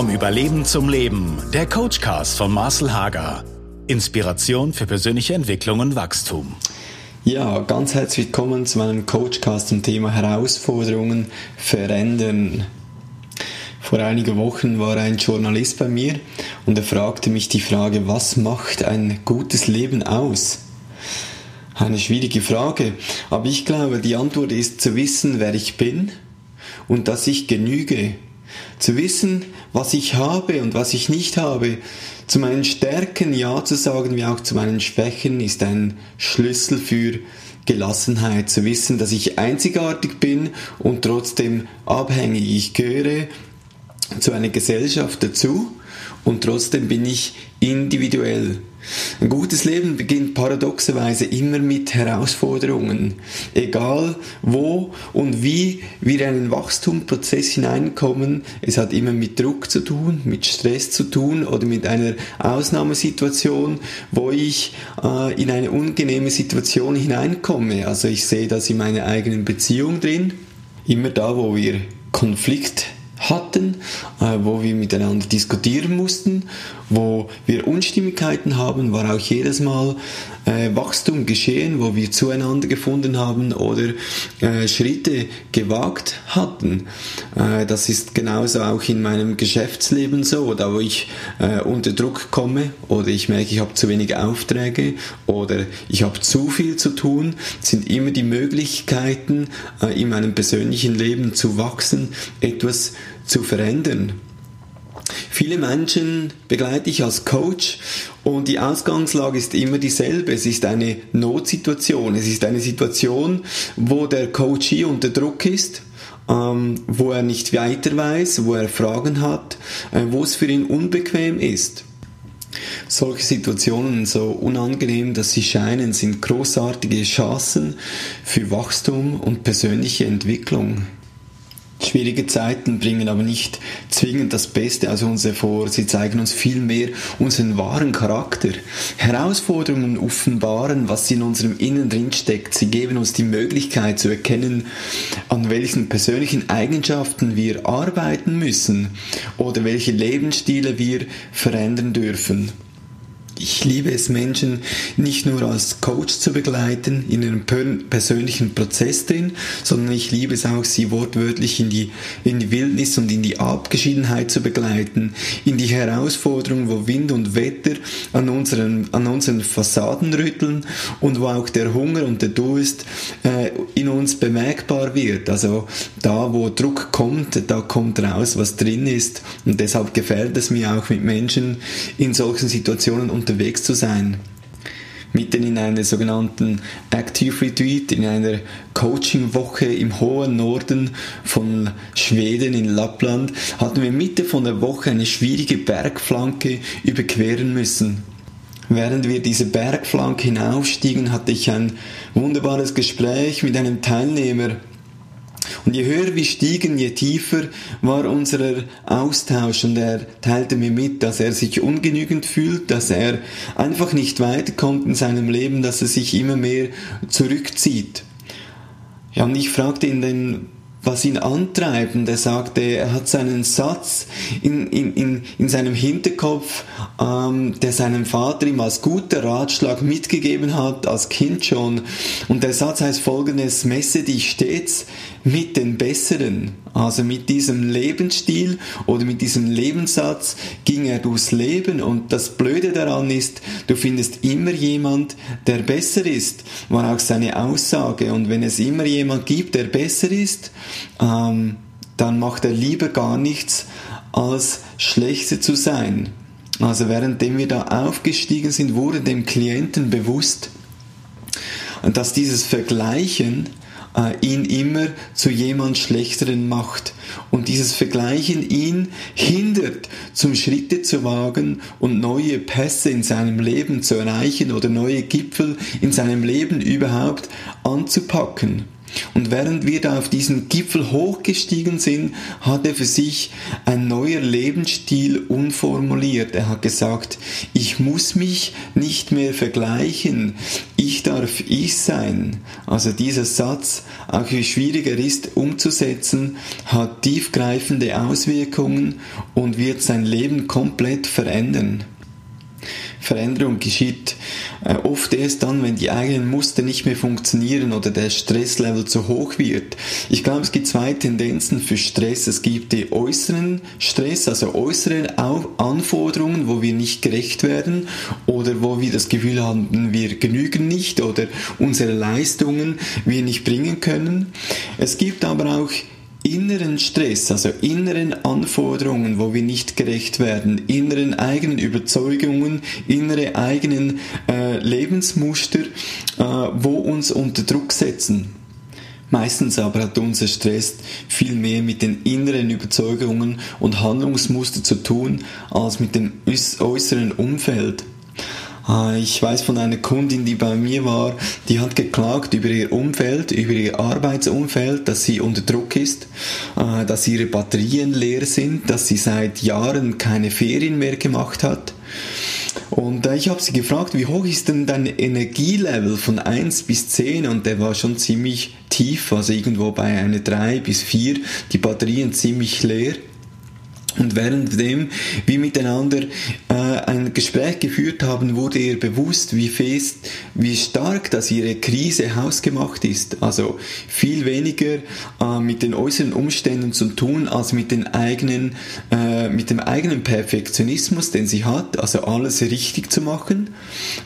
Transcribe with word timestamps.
Vom 0.00 0.08
Überleben 0.08 0.64
zum 0.64 0.88
Leben, 0.88 1.36
der 1.52 1.66
Coachcast 1.66 2.38
von 2.38 2.50
Marcel 2.50 2.90
Hager. 2.90 3.44
Inspiration 3.86 4.72
für 4.72 4.86
persönliche 4.86 5.34
Entwicklung 5.34 5.80
und 5.80 5.94
Wachstum. 5.94 6.54
Ja, 7.26 7.58
ganz 7.58 7.92
herzlich 7.92 8.28
willkommen 8.28 8.64
zu 8.64 8.78
meinem 8.78 9.04
Coachcast 9.04 9.68
zum 9.68 9.82
Thema 9.82 10.10
Herausforderungen 10.10 11.26
verändern. 11.58 12.64
Vor 13.82 13.98
einigen 13.98 14.38
Wochen 14.38 14.78
war 14.78 14.96
ein 14.96 15.18
Journalist 15.18 15.78
bei 15.78 15.88
mir 15.88 16.18
und 16.64 16.78
er 16.78 16.84
fragte 16.84 17.28
mich 17.28 17.50
die 17.50 17.60
Frage, 17.60 18.08
was 18.08 18.38
macht 18.38 18.82
ein 18.82 19.20
gutes 19.26 19.66
Leben 19.66 20.02
aus? 20.02 20.60
Eine 21.74 21.98
schwierige 21.98 22.40
Frage, 22.40 22.94
aber 23.28 23.44
ich 23.44 23.66
glaube, 23.66 23.98
die 23.98 24.16
Antwort 24.16 24.50
ist 24.50 24.80
zu 24.80 24.96
wissen, 24.96 25.40
wer 25.40 25.52
ich 25.52 25.76
bin 25.76 26.10
und 26.88 27.06
dass 27.06 27.26
ich 27.26 27.48
genüge. 27.48 28.14
Zu 28.78 28.96
wissen, 28.96 29.44
was 29.72 29.94
ich 29.94 30.14
habe 30.14 30.62
und 30.62 30.74
was 30.74 30.94
ich 30.94 31.08
nicht 31.08 31.36
habe. 31.36 31.78
Zu 32.26 32.38
meinen 32.38 32.64
Stärken 32.64 33.32
Ja 33.32 33.64
zu 33.64 33.76
sagen, 33.76 34.16
wie 34.16 34.24
auch 34.24 34.40
zu 34.40 34.54
meinen 34.54 34.80
Schwächen, 34.80 35.40
ist 35.40 35.62
ein 35.62 35.96
Schlüssel 36.18 36.78
für 36.78 37.18
Gelassenheit. 37.66 38.50
Zu 38.50 38.64
wissen, 38.64 38.98
dass 38.98 39.12
ich 39.12 39.38
einzigartig 39.38 40.18
bin 40.18 40.50
und 40.78 41.02
trotzdem 41.02 41.66
abhängig. 41.86 42.56
Ich 42.56 42.74
gehöre 42.74 43.26
zu 44.18 44.32
einer 44.32 44.48
Gesellschaft 44.48 45.22
dazu 45.22 45.72
und 46.24 46.42
trotzdem 46.42 46.88
bin 46.88 47.04
ich 47.04 47.34
individuell. 47.60 48.58
Ein 49.20 49.28
gutes 49.28 49.64
Leben 49.64 49.96
beginnt 49.96 50.34
paradoxerweise 50.34 51.24
immer 51.26 51.58
mit 51.58 51.94
Herausforderungen. 51.94 53.14
Egal 53.54 54.16
wo 54.42 54.92
und 55.12 55.42
wie 55.42 55.82
wir 56.00 56.20
in 56.20 56.26
einen 56.28 56.50
Wachstumsprozess 56.50 57.50
hineinkommen, 57.50 58.42
es 58.62 58.78
hat 58.78 58.92
immer 58.92 59.12
mit 59.12 59.38
Druck 59.38 59.70
zu 59.70 59.80
tun, 59.80 60.22
mit 60.24 60.46
Stress 60.46 60.90
zu 60.90 61.04
tun 61.04 61.46
oder 61.46 61.66
mit 61.66 61.86
einer 61.86 62.14
Ausnahmesituation, 62.38 63.80
wo 64.10 64.30
ich 64.30 64.74
äh, 65.02 65.40
in 65.40 65.50
eine 65.50 65.70
unangenehme 65.70 66.30
Situation 66.30 66.96
hineinkomme. 66.96 67.86
Also 67.86 68.08
ich 68.08 68.26
sehe 68.26 68.48
das 68.48 68.70
in 68.70 68.78
meiner 68.78 69.06
eigenen 69.06 69.44
Beziehung 69.44 70.00
drin. 70.00 70.32
Immer 70.86 71.10
da, 71.10 71.36
wo 71.36 71.54
wir 71.54 71.80
Konflikt 72.12 72.86
hatten, 73.30 73.76
äh, 74.20 74.38
wo 74.42 74.62
wir 74.62 74.74
miteinander 74.74 75.26
diskutieren 75.26 75.96
mussten, 75.96 76.44
wo 76.88 77.30
wir 77.46 77.68
Unstimmigkeiten 77.68 78.56
haben, 78.56 78.92
war 78.92 79.14
auch 79.14 79.18
jedes 79.18 79.60
Mal 79.60 79.94
äh, 80.44 80.74
Wachstum 80.74 81.24
geschehen, 81.24 81.80
wo 81.80 81.94
wir 81.94 82.10
zueinander 82.10 82.66
gefunden 82.66 83.16
haben 83.16 83.52
oder 83.52 83.90
äh, 84.40 84.66
Schritte 84.66 85.26
gewagt 85.52 86.14
hatten. 86.26 86.86
Das 87.34 87.88
ist 87.88 88.14
genauso 88.14 88.62
auch 88.62 88.82
in 88.88 89.02
meinem 89.02 89.36
Geschäftsleben 89.36 90.24
so, 90.24 90.54
da 90.54 90.72
wo 90.72 90.80
ich 90.80 91.08
unter 91.64 91.92
Druck 91.92 92.30
komme 92.30 92.70
oder 92.88 93.08
ich 93.08 93.28
merke, 93.28 93.52
ich 93.52 93.60
habe 93.60 93.74
zu 93.74 93.88
wenig 93.88 94.16
Aufträge 94.16 94.94
oder 95.26 95.66
ich 95.88 96.02
habe 96.02 96.18
zu 96.20 96.48
viel 96.48 96.76
zu 96.76 96.90
tun, 96.90 97.36
sind 97.60 97.88
immer 97.88 98.10
die 98.10 98.22
Möglichkeiten 98.22 99.48
in 99.94 100.08
meinem 100.08 100.34
persönlichen 100.34 100.94
Leben 100.94 101.34
zu 101.34 101.56
wachsen, 101.56 102.08
etwas 102.40 102.92
zu 103.30 103.42
verändern. 103.42 104.12
Viele 105.30 105.56
Menschen 105.56 106.32
begleite 106.48 106.90
ich 106.90 107.02
als 107.02 107.24
Coach 107.24 107.78
und 108.24 108.48
die 108.48 108.58
Ausgangslage 108.58 109.38
ist 109.38 109.54
immer 109.54 109.78
dieselbe. 109.78 110.32
Es 110.32 110.46
ist 110.46 110.64
eine 110.64 110.96
Notsituation. 111.12 112.14
Es 112.14 112.26
ist 112.26 112.44
eine 112.44 112.60
Situation, 112.60 113.42
wo 113.76 114.06
der 114.06 114.30
Coachee 114.32 114.84
unter 114.84 115.08
Druck 115.08 115.46
ist, 115.46 115.82
ähm, 116.28 116.82
wo 116.86 117.12
er 117.12 117.22
nicht 117.22 117.54
weiter 117.54 117.96
weiß, 117.96 118.44
wo 118.44 118.54
er 118.54 118.68
Fragen 118.68 119.20
hat, 119.20 119.56
äh, 119.92 120.02
wo 120.10 120.24
es 120.24 120.34
für 120.34 120.46
ihn 120.46 120.64
unbequem 120.64 121.38
ist. 121.38 121.84
Solche 122.88 123.24
Situationen, 123.24 124.06
so 124.06 124.26
unangenehm, 124.30 125.14
dass 125.14 125.32
sie 125.32 125.42
scheinen, 125.42 125.92
sind 125.92 126.20
großartige 126.20 127.04
Chancen 127.04 127.76
für 128.24 128.50
Wachstum 128.50 129.20
und 129.20 129.44
persönliche 129.44 130.06
Entwicklung. 130.06 130.86
Schwierige 131.82 132.26
Zeiten 132.26 132.78
bringen 132.78 133.08
aber 133.08 133.22
nicht 133.22 133.58
zwingend 133.88 134.32
das 134.32 134.46
Beste 134.46 134.92
aus 134.92 135.02
uns 135.02 135.24
hervor, 135.24 135.68
sie 135.68 135.86
zeigen 135.86 136.20
uns 136.20 136.32
vielmehr 136.32 136.90
unseren 137.18 137.56
wahren 137.56 137.92
Charakter. 137.92 138.50
Herausforderungen 138.98 139.98
offenbaren, 139.98 140.88
was 140.88 141.10
in 141.10 141.22
unserem 141.22 141.58
Innen 141.58 141.88
drin 141.88 142.12
steckt. 142.12 142.54
Sie 142.54 142.66
geben 142.66 142.96
uns 142.96 143.12
die 143.14 143.24
Möglichkeit 143.24 143.98
zu 143.98 144.08
erkennen, 144.08 144.66
an 145.28 145.48
welchen 145.48 145.88
persönlichen 145.88 146.50
Eigenschaften 146.50 147.34
wir 147.34 147.66
arbeiten 147.66 148.38
müssen 148.38 148.90
oder 149.38 149.64
welche 149.64 149.92
Lebensstile 149.92 150.78
wir 150.78 151.06
verändern 151.32 151.92
dürfen. 151.92 152.52
Ich 153.42 153.64
liebe 153.64 153.90
es, 153.90 154.10
Menschen 154.10 154.60
nicht 154.98 155.24
nur 155.24 155.40
als 155.42 155.80
Coach 155.80 156.18
zu 156.18 156.30
begleiten 156.30 157.06
in 157.08 157.22
einem 157.24 157.46
persönlichen 157.88 158.52
Prozess 158.54 159.06
drin, 159.06 159.32
sondern 159.64 159.94
ich 159.94 160.10
liebe 160.10 160.34
es 160.34 160.44
auch, 160.44 160.62
sie 160.62 160.90
wortwörtlich 160.90 161.58
in 161.58 161.70
die, 161.70 161.90
in 162.22 162.38
die 162.38 162.50
Wildnis 162.50 162.98
und 162.98 163.10
in 163.10 163.22
die 163.22 163.40
Abgeschiedenheit 163.40 164.30
zu 164.30 164.42
begleiten, 164.42 165.14
in 165.46 165.56
die 165.56 165.68
Herausforderungen, 165.68 166.68
wo 166.68 166.86
Wind 166.86 167.12
und 167.12 167.34
Wetter 167.34 167.76
an 168.12 168.28
unseren, 168.28 168.88
an 168.92 169.06
unseren 169.06 169.40
Fassaden 169.40 170.12
rütteln 170.12 170.66
und 171.00 171.18
wo 171.18 171.28
auch 171.28 171.48
der 171.48 171.72
Hunger 171.72 172.04
und 172.04 172.20
der 172.20 172.28
Durst 172.28 172.84
äh, 173.22 173.52
in 173.74 173.88
uns 173.88 174.16
bemerkbar 174.16 174.94
wird. 174.94 175.30
Also 175.30 175.66
da, 176.02 176.30
wo 176.30 176.50
Druck 176.50 176.92
kommt, 176.92 177.42
da 177.46 177.62
kommt 177.62 178.00
raus, 178.00 178.36
was 178.36 178.56
drin 178.56 178.86
ist 178.86 179.22
und 179.46 179.58
deshalb 179.58 179.94
gefällt 179.94 180.36
es 180.36 180.50
mir 180.50 180.74
auch 180.74 180.90
mit 180.90 181.02
Menschen 181.02 181.56
in 181.96 182.12
solchen 182.12 182.48
Situationen 182.50 183.08
unter 183.08 183.29
unterwegs 183.30 183.62
zu 183.62 183.74
sein. 183.74 184.16
Mitten 185.12 185.42
in 185.42 185.58
einer 185.58 185.82
sogenannten 185.84 186.60
Active 186.90 187.40
Retreat, 187.40 187.92
in 187.92 188.04
einer 188.04 188.40
Coaching-Woche 188.74 189.66
im 189.66 190.00
hohen 190.00 190.36
Norden 190.36 190.90
von 191.24 191.70
Schweden 191.94 192.54
in 192.54 192.66
Lappland, 192.66 193.32
hatten 193.58 193.82
wir 193.82 193.92
Mitte 193.92 194.24
von 194.24 194.44
der 194.44 194.60
Woche 194.60 194.90
eine 194.90 195.06
schwierige 195.06 195.58
Bergflanke 195.58 196.58
überqueren 196.84 197.52
müssen. 197.54 198.02
Während 198.68 199.08
wir 199.08 199.20
diese 199.20 199.46
Bergflanke 199.46 200.24
hinaufstiegen, 200.24 201.10
hatte 201.10 201.32
ich 201.32 201.50
ein 201.50 201.72
wunderbares 202.14 202.74
Gespräch 202.74 203.42
mit 203.42 203.56
einem 203.56 203.82
Teilnehmer, 203.82 204.56
und 205.64 205.74
je 205.74 205.84
höher 205.84 206.14
wir 206.14 206.24
stiegen, 206.24 206.78
je 206.78 206.90
tiefer 206.90 207.44
war 207.82 208.04
unser 208.08 208.64
Austausch 208.86 209.64
und 209.64 209.76
er 209.76 210.20
teilte 210.20 210.56
mir 210.56 210.70
mit, 210.70 211.02
dass 211.02 211.20
er 211.20 211.32
sich 211.32 211.60
ungenügend 211.60 212.26
fühlt, 212.26 212.70
dass 212.70 212.90
er 212.90 213.18
einfach 213.56 213.92
nicht 213.92 214.20
weiterkommt 214.20 214.86
in 214.86 214.94
seinem 214.94 215.28
Leben, 215.28 215.62
dass 215.62 215.82
er 215.82 215.88
sich 215.88 216.14
immer 216.14 216.36
mehr 216.36 216.68
zurückzieht. 217.08 218.04
Ja, 219.12 219.24
und 219.24 219.34
ich 219.34 219.50
fragte 219.50 219.86
ihn 219.86 220.02
dann, 220.02 220.46
was 220.82 221.04
ihn 221.04 221.18
antreibt. 221.18 221.94
Und 221.94 222.08
er 222.08 222.16
sagte, 222.16 222.60
er 222.60 222.92
hat 222.92 223.08
seinen 223.08 223.44
Satz 223.44 224.06
in, 224.42 224.68
in, 224.68 224.94
in, 224.94 225.22
in 225.38 225.48
seinem 225.48 225.74
Hinterkopf, 225.74 226.64
ähm, 227.00 227.58
der 227.60 227.72
seinem 227.72 228.06
Vater 228.06 228.46
ihm 228.46 228.60
als 228.60 228.82
guter 228.82 229.24
Ratschlag 229.24 229.82
mitgegeben 229.82 230.56
hat, 230.56 230.86
als 230.86 231.08
Kind 231.08 231.44
schon. 231.44 231.82
Und 232.28 232.42
der 232.42 232.54
Satz 232.54 232.80
heißt 232.80 233.00
folgendes, 233.00 233.64
messe 233.64 234.02
dich 234.02 234.30
stets 234.30 234.86
mit 235.24 235.56
den 235.56 235.76
Besseren. 235.76 236.52
Also 236.72 237.02
mit 237.02 237.28
diesem 237.28 237.68
Lebensstil 237.68 238.58
oder 238.86 239.04
mit 239.04 239.20
diesem 239.20 239.50
Lebenssatz 239.50 240.36
ging 240.64 240.86
er 240.86 241.00
durchs 241.00 241.32
Leben 241.32 241.82
und 241.82 242.12
das 242.12 242.36
Blöde 242.36 242.70
daran 242.70 243.10
ist, 243.10 243.42
du 243.66 243.74
findest 243.74 244.24
immer 244.24 244.52
jemand, 244.52 245.16
der 245.48 245.58
besser 245.58 246.06
ist, 246.06 246.44
war 246.68 246.94
auch 246.94 247.00
seine 247.00 247.36
Aussage. 247.36 248.12
Und 248.12 248.28
wenn 248.28 248.44
es 248.44 248.60
immer 248.60 248.84
jemand 248.84 249.26
gibt, 249.26 249.56
der 249.56 249.64
besser 249.64 250.12
ist, 250.12 250.52
ähm, 251.00 251.56
dann 251.96 252.18
macht 252.18 252.44
er 252.44 252.52
lieber 252.52 252.88
gar 252.88 253.18
nichts, 253.18 253.66
als 254.12 254.60
schlechter 254.78 255.40
zu 255.40 255.54
sein. 255.54 256.10
Also 256.60 256.88
währenddem 256.88 257.38
wir 257.38 257.48
da 257.48 257.62
aufgestiegen 257.64 258.50
sind, 258.50 258.74
wurde 258.74 259.00
dem 259.00 259.24
Klienten 259.24 259.90
bewusst, 259.90 260.50
dass 261.82 262.12
dieses 262.12 262.44
Vergleichen 262.44 263.48
äh, 263.96 264.14
ihn 264.20 264.44
immer 264.44 264.88
zu 265.14 265.30
jemand 265.30 265.78
Schlechteren 265.78 266.48
macht. 266.48 266.92
Und 267.30 267.48
dieses 267.48 267.72
Vergleichen 267.72 268.48
ihn 268.48 268.88
hindert, 269.14 269.88
zum 270.12 270.34
Schritte 270.34 270.82
zu 270.82 271.02
wagen 271.02 271.60
und 271.78 272.00
neue 272.00 272.38
Pässe 272.38 272.90
in 272.90 273.02
seinem 273.02 273.40
Leben 273.40 273.82
zu 273.82 273.96
erreichen 273.96 274.52
oder 274.52 274.68
neue 274.68 275.02
Gipfel 275.02 275.56
in 275.80 275.92
seinem 275.92 276.22
Leben 276.22 276.60
überhaupt 276.60 277.28
anzupacken. 277.64 278.64
Und 279.14 279.30
während 279.30 279.66
wir 279.66 279.80
da 279.80 279.98
auf 279.98 280.08
diesen 280.08 280.48
Gipfel 280.48 280.90
hochgestiegen 280.90 281.78
sind, 281.78 282.14
hat 282.40 282.66
er 282.66 282.74
für 282.74 282.84
sich 282.84 283.30
ein 283.64 283.88
neuer 283.88 284.20
Lebensstil 284.20 285.18
unformuliert. 285.28 286.34
Er 286.34 286.48
hat 286.48 286.62
gesagt, 286.62 287.18
ich 287.52 287.78
muss 287.78 288.14
mich 288.14 288.52
nicht 288.74 289.12
mehr 289.12 289.34
vergleichen, 289.34 290.34
ich 290.76 291.02
darf 291.02 291.40
ich 291.40 291.76
sein. 291.76 292.38
Also 292.66 292.92
dieser 292.92 293.24
Satz, 293.24 293.84
auch 294.08 294.30
wie 294.30 294.44
schwierig 294.44 294.86
er 294.86 294.98
ist 294.98 295.36
umzusetzen, 295.36 296.36
hat 296.64 297.02
tiefgreifende 297.02 298.00
Auswirkungen 298.00 299.00
und 299.34 299.58
wird 299.58 299.82
sein 299.82 300.04
Leben 300.04 300.46
komplett 300.46 301.06
verändern. 301.06 301.84
Veränderung 303.00 303.58
geschieht 303.58 304.14
äh, 304.64 304.74
oft 304.74 305.14
erst 305.14 305.42
dann, 305.42 305.62
wenn 305.62 305.76
die 305.76 305.90
eigenen 305.90 306.30
Muster 306.30 306.62
nicht 306.62 306.84
mehr 306.84 306.96
funktionieren 306.96 307.72
oder 307.72 307.90
der 307.90 308.10
Stresslevel 308.10 308.84
zu 308.84 309.08
hoch 309.08 309.38
wird. 309.38 309.76
Ich 310.10 310.22
glaube, 310.22 310.42
es 310.42 310.52
gibt 310.52 310.66
zwei 310.66 310.92
Tendenzen 310.92 311.60
für 311.60 311.76
Stress. 311.76 312.26
Es 312.26 312.42
gibt 312.42 312.72
den 312.72 312.92
äußeren 312.92 313.62
Stress, 313.78 314.28
also 314.28 314.54
äußere 314.54 315.18
Anforderungen, 315.18 316.46
wo 316.46 316.62
wir 316.62 316.74
nicht 316.74 317.02
gerecht 317.02 317.42
werden 317.42 317.88
oder 318.26 318.62
wo 318.62 318.80
wir 318.80 318.92
das 318.92 319.08
Gefühl 319.08 319.42
haben, 319.42 319.92
wir 319.92 320.18
genügen 320.18 320.68
nicht 320.68 321.00
oder 321.00 321.26
unsere 321.58 321.92
Leistungen 321.92 322.78
wir 323.04 323.22
nicht 323.22 323.44
bringen 323.44 323.80
können. 323.80 324.32
Es 324.78 324.98
gibt 324.98 325.24
aber 325.24 325.56
auch 325.56 325.70
inneren 326.34 326.78
Stress, 326.78 327.30
also 327.30 327.50
inneren 327.60 328.24
Anforderungen, 328.24 329.18
wo 329.18 329.34
wir 329.34 329.42
nicht 329.42 329.76
gerecht 329.76 330.20
werden, 330.20 330.62
inneren 330.66 331.14
eigenen 331.14 331.58
Überzeugungen, 331.58 332.62
innere 332.86 333.34
eigenen 333.34 333.98
äh, 334.28 334.58
Lebensmuster, 334.58 335.60
äh, 335.60 335.64
wo 336.18 336.76
uns 336.76 337.10
unter 337.10 337.42
Druck 337.42 337.72
setzen. 337.72 338.34
Meistens 339.10 339.58
aber 339.58 339.80
hat 339.80 339.98
unser 339.98 340.28
Stress 340.28 340.76
viel 341.08 341.34
mehr 341.34 341.62
mit 341.62 341.82
den 341.82 342.02
inneren 342.04 342.48
Überzeugungen 342.50 343.40
und 343.58 343.80
Handlungsmuster 343.80 344.62
zu 344.62 344.76
tun, 344.76 345.24
als 345.50 345.80
mit 345.80 345.96
dem 345.96 346.12
äußeren 346.60 347.10
Umfeld. 347.12 347.84
Ah, 348.70 348.94
ich 348.96 349.20
weiß 349.20 349.42
von 349.42 349.58
einer 349.58 349.78
Kundin, 349.78 350.24
die 350.24 350.36
bei 350.36 350.54
mir 350.54 350.84
war, 350.84 351.16
die 351.48 351.58
hat 351.58 351.74
geklagt 351.74 352.34
über 352.34 352.46
ihr 352.46 352.70
Umfeld, 352.70 353.32
über 353.32 353.52
ihr 353.52 353.80
Arbeitsumfeld, 353.80 354.86
dass 354.86 355.02
sie 355.02 355.20
unter 355.20 355.40
Druck 355.40 355.74
ist, 355.74 356.06
ah, 356.54 356.84
dass 356.84 357.08
ihre 357.08 357.26
Batterien 357.26 357.92
leer 357.92 358.24
sind, 358.26 358.70
dass 358.70 358.86
sie 358.86 358.96
seit 358.96 359.42
Jahren 359.42 359.98
keine 359.98 360.30
Ferien 360.30 360.78
mehr 360.78 360.94
gemacht 360.94 361.42
hat. 361.42 361.74
Und 362.70 363.06
äh, 363.06 363.16
ich 363.16 363.28
habe 363.28 363.42
sie 363.42 363.52
gefragt, 363.52 363.94
wie 363.94 364.06
hoch 364.06 364.24
ist 364.24 364.46
denn 364.46 364.66
dein 364.66 364.86
Energielevel 364.86 365.96
von 365.96 366.20
1 366.20 366.62
bis 366.62 366.90
10? 366.90 367.26
Und 367.26 367.46
der 367.46 367.58
war 367.58 367.74
schon 367.74 367.96
ziemlich 367.98 368.54
tief, 368.68 369.12
also 369.12 369.32
irgendwo 369.32 369.72
bei 369.72 369.98
einer 369.98 370.20
3 370.20 370.60
bis 370.60 370.80
4, 370.80 371.16
die 371.50 371.58
Batterien 371.58 372.12
ziemlich 372.12 372.62
leer. 372.62 372.94
Und 373.98 374.14
währenddem 374.14 374.88
wir 375.26 375.38
miteinander 375.38 376.02
äh, 376.48 376.54
ein 376.54 377.12
Gespräch 377.12 377.58
geführt 377.58 378.02
haben, 378.02 378.36
wurde 378.36 378.58
ihr 378.58 378.78
bewusst, 378.78 379.34
wie 379.34 379.48
fest, 379.48 380.10
wie 380.34 380.56
stark 380.56 381.10
dass 381.10 381.30
ihre 381.30 381.56
Krise 381.56 382.14
hausgemacht 382.14 382.84
ist. 382.84 383.22
Also 383.22 383.58
viel 383.88 384.24
weniger 384.24 384.78
äh, 385.20 385.40
mit 385.40 385.62
den 385.62 385.74
äußeren 385.74 386.12
Umständen 386.12 386.72
zu 386.72 386.86
tun, 386.90 387.28
als 387.28 387.52
mit, 387.52 387.70
den 387.70 387.88
eigenen, 387.88 388.54
äh, 388.90 389.28
mit 389.28 389.50
dem 389.50 389.60
eigenen 389.60 390.04
Perfektionismus, 390.04 391.10
den 391.10 391.26
sie 391.26 391.44
hat. 391.44 391.78
Also 391.78 392.02
alles 392.04 392.42
richtig 392.42 392.90
zu 392.90 393.00
machen, 393.00 393.50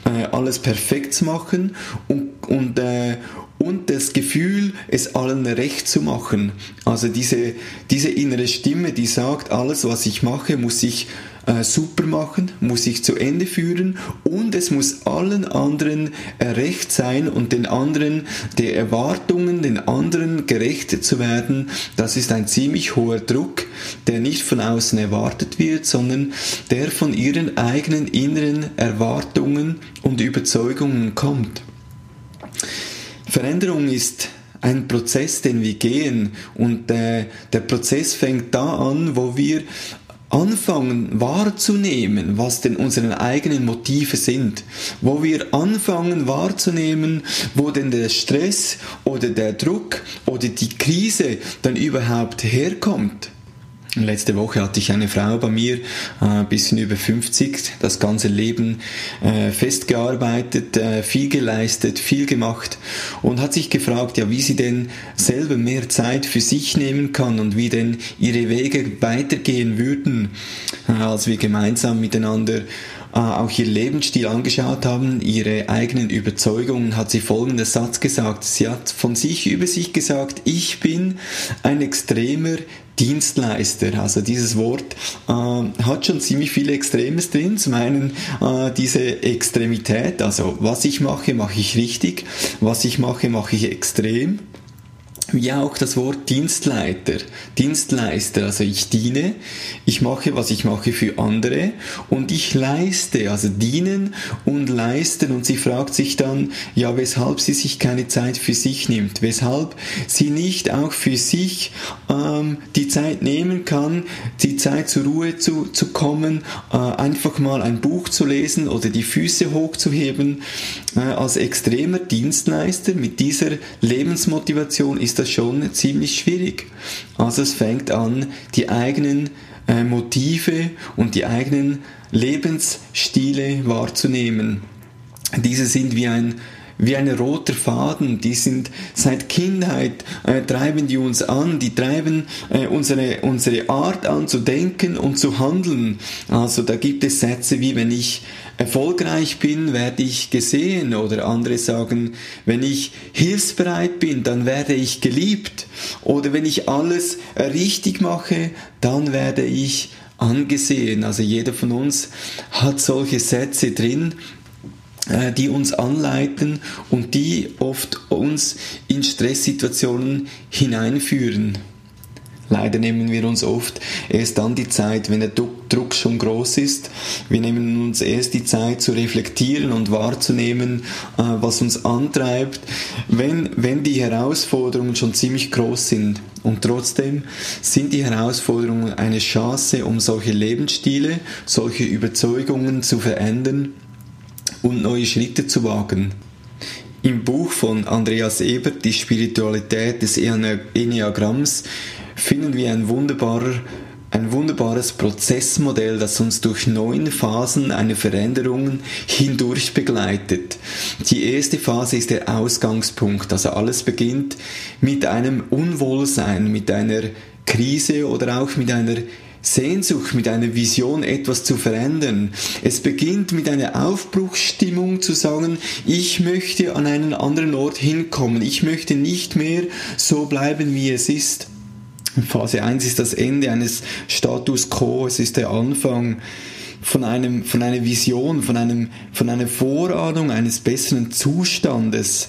äh, 0.05 0.25
alles 0.33 0.59
perfekt 0.59 1.15
zu 1.15 1.25
machen 1.25 1.77
und, 2.09 2.31
und, 2.49 2.79
äh, 2.79 3.19
und 3.65 3.89
das 3.89 4.13
Gefühl, 4.13 4.75
es 4.89 5.15
allen 5.15 5.47
recht 5.47 5.89
zu 5.89 6.03
machen. 6.03 6.53
Also 6.85 7.09
diese, 7.09 7.55
diese 7.91 8.11
innere 8.11 8.47
Stimme, 8.47 8.93
die 8.93 9.07
sagt, 9.07 9.51
alles, 9.51 9.85
was 9.85 10.05
ich 10.05 10.23
mache, 10.23 10.59
muss 10.59 10.83
ich 10.83 11.07
äh, 11.47 11.65
super 11.65 12.05
machen, 12.05 12.51
muss 12.61 12.87
ich 12.87 13.05
zu 13.05 13.17
Ende 13.17 13.47
führen 13.47 13.99
und 14.23 14.55
es 14.55 14.71
muss 14.71 15.07
allen 15.07 15.47
anderen 15.47 16.11
recht 16.41 16.93
sein 16.93 17.29
und 17.29 17.53
den 17.53 17.65
anderen, 17.67 18.27
der 18.59 18.77
Erwartungen, 18.77 19.63
den 19.63 19.79
anderen 19.79 20.47
gerecht 20.47 21.03
zu 21.03 21.19
werden, 21.19 21.71
das 21.97 22.17
ist 22.19 22.33
ein 22.33 22.47
ziemlich 22.47 22.97
hoher 22.97 23.21
Druck, 23.21 23.65
der 24.07 24.21
nicht 24.21 24.43
von 24.43 24.61
außen 24.61 24.99
erwartet 24.99 25.59
wird, 25.59 25.87
sondern 25.87 26.33
der 26.71 26.91
von 26.91 27.15
ihren 27.15 27.57
eigenen 27.57 28.09
inneren 28.09 28.71
Erwartungen 28.77 29.77
und 30.03 30.21
Überzeugungen 30.21 31.15
kommt. 31.15 31.63
Veränderung 33.35 33.89
ist 33.89 34.29
ein 34.61 34.87
Prozess, 34.87 35.43
den 35.43 35.61
wir 35.61 35.75
gehen 35.75 36.31
und 36.55 36.89
äh, 36.89 37.25
der 37.53 37.61
Prozess 37.63 38.15
fängt 38.15 38.55
da 38.55 38.77
an, 38.77 39.17
wo 39.17 39.37
wir 39.37 39.65
anfangen 40.31 41.21
wahrzunehmen, 41.21 42.39
was 42.39 42.61
denn 42.61 42.77
unsere 42.77 43.21
eigenen 43.21 43.65
Motive 43.65 44.17
sind, 44.17 44.63
wo 45.01 45.25
wir 45.25 45.53
anfangen 45.53 46.29
wahrzunehmen, 46.29 47.25
wo 47.57 47.73
denn 47.73 47.91
der 47.91 48.09
Stress 48.09 48.79
oder 49.03 49.31
der 49.31 49.55
Druck 49.55 50.03
oder 50.27 50.47
die 50.47 50.69
Krise 50.69 51.39
dann 51.63 51.75
überhaupt 51.75 52.45
herkommt. 52.45 53.31
Letzte 53.97 54.35
Woche 54.35 54.61
hatte 54.61 54.81
ich 54.81 54.91
eine 54.91 55.07
Frau 55.07 55.39
bei 55.39 55.49
mir, 55.49 55.79
ein 56.19 56.43
äh, 56.43 56.45
bisschen 56.49 56.79
über 56.79 56.97
50, 56.97 57.75
das 57.79 58.01
ganze 58.01 58.27
Leben 58.27 58.81
äh, 59.23 59.53
festgearbeitet, 59.53 60.77
äh, 60.77 61.05
viel 61.05 61.29
geleistet, 61.29 62.01
viel 62.01 62.27
gemacht 62.27 62.77
und 63.23 63.41
hat 63.41 63.53
sich 63.53 63.71
gefragt, 63.71 64.19
ja, 64.19 64.29
wie 64.29 64.43
sie 64.43 64.57
denn 64.57 64.91
selber 65.15 65.57
mehr 65.57 65.89
Zeit 65.89 66.27
für 66.27 66.41
sich 66.41 66.77
nehmen 66.77 67.13
kann 67.13 67.39
und 67.39 67.57
wie 67.57 67.69
denn 67.69 67.99
ihre 68.19 68.49
Wege 68.49 69.01
weitergehen 69.01 69.79
würden, 69.79 70.31
als 70.89 71.29
wir 71.29 71.37
gemeinsam 71.37 72.01
miteinander 72.01 72.63
auch 73.21 73.51
ihr 73.59 73.67
Lebensstil 73.67 74.27
angeschaut 74.27 74.85
haben, 74.87 75.21
ihre 75.21 75.69
eigenen 75.69 76.11
Überzeugungen, 76.11 76.97
hat 76.97 77.11
sie 77.11 77.21
folgenden 77.21 77.65
Satz 77.65 78.01
gesagt. 78.01 78.45
Sie 78.45 78.69
hat 78.69 78.91
von 78.91 79.15
sich 79.15 79.47
über 79.47 79.67
sich 79.67 79.93
gesagt, 79.93 80.43
ich 80.45 80.81
bin 80.81 81.19
ein 81.63 81.81
extremer 81.81 82.57
Dienstleister. 82.99 84.01
Also 84.01 84.21
dieses 84.21 84.57
Wort 84.57 84.97
äh, 85.29 85.33
hat 85.83 86.07
schon 86.07 86.21
ziemlich 86.21 86.51
viele 86.51 86.73
Extremes 86.73 87.31
drin. 87.31 87.59
Zum 87.59 87.75
einen 87.75 88.13
äh, 88.41 88.71
diese 88.77 89.23
Extremität, 89.23 90.23
also 90.23 90.57
was 90.61 90.85
ich 90.85 91.01
mache, 91.01 91.35
mache 91.35 91.59
ich 91.59 91.77
richtig, 91.77 92.25
was 92.61 92.85
ich 92.85 92.99
mache, 92.99 93.29
mache 93.29 93.57
ich 93.57 93.71
extrem 93.71 94.41
wie 95.35 95.53
auch 95.53 95.77
das 95.77 95.97
Wort 95.97 96.31
Dienstleiter, 96.31 97.19
Dienstleister, 97.59 98.45
also 98.45 98.65
ich 98.65 98.89
diene, 98.89 99.35
ich 99.85 100.01
mache, 100.01 100.37
was 100.37 100.51
ich 100.51 100.65
mache 100.65 100.93
für 100.93 101.19
andere 101.19 101.73
und 102.09 102.33
ich 102.33 102.55
leiste, 102.55 103.31
also 103.31 103.49
dienen 103.49 104.15
und 104.45 104.69
leisten 104.69 105.33
und 105.33 105.45
sie 105.45 105.57
fragt 105.57 105.95
sich 105.95 106.17
dann, 106.17 106.53
ja, 106.75 106.97
weshalb 106.97 107.41
sie 107.41 107.55
sich 107.55 107.79
keine 107.79 108.09
Zeit 108.09 108.39
für 108.39 108.55
sich 108.55 108.89
nimmt, 108.89 109.23
weshalb 109.23 109.75
sie 110.07 110.31
nicht 110.31 110.73
auch 110.73 110.93
für 110.93 111.17
sich 111.17 111.73
ähm, 112.09 112.59
die 112.77 112.89
Zeit 112.89 113.23
nehmen 113.23 113.65
kann, 113.65 114.05
die 114.43 114.57
Zeit 114.57 114.89
zur 114.89 115.05
Ruhe 115.05 115.37
zu, 115.37 115.67
zu 115.67 115.89
kommen, 115.89 116.45
äh, 116.73 116.77
einfach 116.77 117.39
mal 117.39 117.61
ein 117.63 117.81
Buch 117.81 118.09
zu 118.09 118.25
lesen 118.25 118.69
oder 118.69 118.89
die 118.89 119.03
Füße 119.03 119.53
hochzuheben. 119.53 120.43
Äh, 120.97 121.01
als 121.01 121.37
extremer 121.37 121.99
Dienstleister 121.99 122.95
mit 122.95 123.21
dieser 123.21 123.51
Lebensmotivation 123.81 125.01
ist 125.01 125.19
das 125.19 125.24
schon 125.31 125.73
ziemlich 125.73 126.19
schwierig. 126.19 126.67
Also 127.17 127.43
es 127.43 127.53
fängt 127.53 127.91
an, 127.91 128.27
die 128.55 128.69
eigenen 128.69 129.31
äh, 129.67 129.85
Motive 129.85 130.71
und 130.97 131.15
die 131.15 131.27
eigenen 131.27 131.81
Lebensstile 132.11 133.67
wahrzunehmen. 133.67 134.63
Diese 135.37 135.67
sind 135.67 135.97
wie 135.97 136.07
ein 136.07 136.37
wie 136.79 136.97
ein 136.97 137.09
roter 137.09 137.55
Faden. 137.55 138.21
Die 138.21 138.35
sind 138.35 138.71
seit 138.95 139.29
Kindheit, 139.29 140.05
äh, 140.25 140.43
treiben 140.43 140.87
die 140.87 140.97
uns 140.97 141.23
an, 141.23 141.59
die 141.59 141.75
treiben 141.75 142.27
äh, 142.51 142.67
unsere, 142.67 143.21
unsere 143.23 143.69
Art 143.69 144.07
an 144.07 144.29
zu 144.29 144.39
denken 144.39 144.97
und 144.97 145.19
zu 145.19 145.39
handeln. 145.39 145.99
Also 146.29 146.63
da 146.63 146.77
gibt 146.77 147.05
es 147.05 147.21
Sätze 147.21 147.61
wie, 147.61 147.77
wenn 147.77 147.91
ich 147.91 148.23
erfolgreich 148.57 149.39
bin, 149.39 149.73
werde 149.73 150.03
ich 150.03 150.31
gesehen 150.31 150.95
oder 150.95 151.27
andere 151.27 151.59
sagen, 151.59 152.13
wenn 152.47 152.63
ich 152.63 152.93
hilfsbereit 153.13 153.99
bin, 153.99 154.23
dann 154.23 154.47
werde 154.47 154.75
ich 154.75 155.01
geliebt 155.01 155.67
oder 156.03 156.33
wenn 156.33 156.45
ich 156.45 156.69
alles 156.69 157.19
richtig 157.37 158.01
mache, 158.01 158.51
dann 158.81 159.13
werde 159.13 159.45
ich 159.45 159.91
angesehen. 160.19 161.05
Also 161.05 161.23
jeder 161.23 161.53
von 161.53 161.73
uns 161.73 162.11
hat 162.51 162.81
solche 162.81 163.19
Sätze 163.19 163.73
drin 163.73 164.13
äh, 164.13 164.44
die 165.37 165.49
uns 165.49 165.73
anleiten 165.73 166.61
und 166.91 167.15
die 167.15 167.51
oft 167.59 168.01
uns 168.11 168.57
in 168.89 169.03
Stresssituationen 169.03 170.29
hineinführen. 170.49 171.59
Leider 172.51 172.79
nehmen 172.79 173.11
wir 173.11 173.27
uns 173.27 173.43
oft 173.43 173.81
erst 174.09 174.39
dann 174.39 174.55
die 174.55 174.69
Zeit, 174.69 175.11
wenn 175.11 175.21
der 175.21 175.31
Druck 175.31 175.55
Druck 175.69 175.95
schon 175.95 176.19
groß 176.19 176.59
ist. 176.59 176.91
Wir 177.29 177.41
nehmen 177.41 177.83
uns 177.83 178.01
erst 178.01 178.35
die 178.35 178.45
Zeit 178.45 178.81
zu 178.81 178.93
reflektieren 178.93 179.73
und 179.73 179.91
wahrzunehmen, 179.91 180.85
äh, 181.19 181.23
was 181.23 181.63
uns 181.63 181.85
antreibt, 181.85 182.61
wenn, 183.09 183.51
wenn 183.57 183.83
die 183.83 184.01
Herausforderungen 184.01 184.95
schon 184.95 185.15
ziemlich 185.15 185.51
groß 185.51 185.89
sind. 185.89 186.21
Und 186.43 186.63
trotzdem 186.63 187.25
sind 187.63 187.93
die 187.93 188.05
Herausforderungen 188.05 188.93
eine 188.93 189.19
Chance, 189.19 189.85
um 189.85 189.99
solche 189.99 190.33
Lebensstile, 190.33 191.19
solche 191.47 191.85
Überzeugungen 191.85 192.83
zu 192.83 193.01
verändern 193.01 193.73
und 194.63 194.83
neue 194.83 195.07
Schritte 195.07 195.47
zu 195.47 195.65
wagen. 195.65 196.13
Im 197.03 197.23
Buch 197.23 197.51
von 197.51 197.87
Andreas 197.87 198.41
Ebert, 198.41 198.85
Die 198.85 198.93
Spiritualität 198.93 200.01
des 200.01 200.17
Enneagramms, 200.17 201.65
finden 202.15 202.55
wir 202.55 202.73
ein, 202.73 202.89
wunderbarer, 202.89 203.61
ein 204.11 204.33
wunderbares 204.33 204.93
Prozessmodell, 204.93 205.99
das 205.99 206.19
uns 206.21 206.41
durch 206.41 206.67
neun 206.67 207.09
Phasen 207.09 207.73
einer 207.73 207.97
Veränderung 207.97 208.79
hindurch 209.07 209.75
begleitet. 209.75 210.57
Die 211.11 211.25
erste 211.25 211.59
Phase 211.59 211.99
ist 211.99 212.09
der 212.09 212.29
Ausgangspunkt, 212.29 213.33
also 213.33 213.51
alles 213.51 213.83
beginnt 213.83 214.37
mit 214.81 215.05
einem 215.05 215.45
Unwohlsein, 215.51 216.51
mit 216.51 216.71
einer 216.71 217.03
Krise 217.45 218.09
oder 218.09 218.41
auch 218.41 218.57
mit 218.57 218.71
einer 218.71 218.97
Sehnsucht, 219.45 220.15
mit 220.15 220.27
einer 220.27 220.55
Vision 220.55 221.03
etwas 221.03 221.45
zu 221.45 221.57
verändern. 221.57 222.33
Es 222.63 222.81
beginnt 222.81 223.33
mit 223.33 223.49
einer 223.49 223.87
Aufbruchsstimmung 223.87 225.03
zu 225.03 225.13
sagen, 225.13 225.59
ich 225.87 226.21
möchte 226.21 226.75
an 226.75 226.87
einen 226.87 227.15
anderen 227.15 227.55
Ort 227.55 227.77
hinkommen, 227.77 228.43
ich 228.43 228.63
möchte 228.63 228.95
nicht 228.95 229.37
mehr 229.37 229.63
so 229.97 230.27
bleiben, 230.27 230.75
wie 230.75 230.91
es 230.91 231.09
ist. 231.09 231.49
Phase 232.29 232.63
1 232.63 232.85
ist 232.87 232.99
das 232.99 233.13
Ende 233.13 233.51
eines 233.51 233.83
Status 234.09 234.71
quo, 234.71 235.07
es 235.07 235.19
ist 235.19 235.37
der 235.37 235.51
Anfang 235.51 236.19
von 236.81 237.03
einem, 237.03 237.45
von 237.45 237.63
einer 237.63 237.85
Vision, 237.85 238.43
von 238.43 238.57
einem, 238.57 238.91
von 239.13 239.29
einer 239.29 239.49
Vorahnung 239.49 240.31
eines 240.31 240.61
besseren 240.61 241.11
Zustandes. 241.11 242.29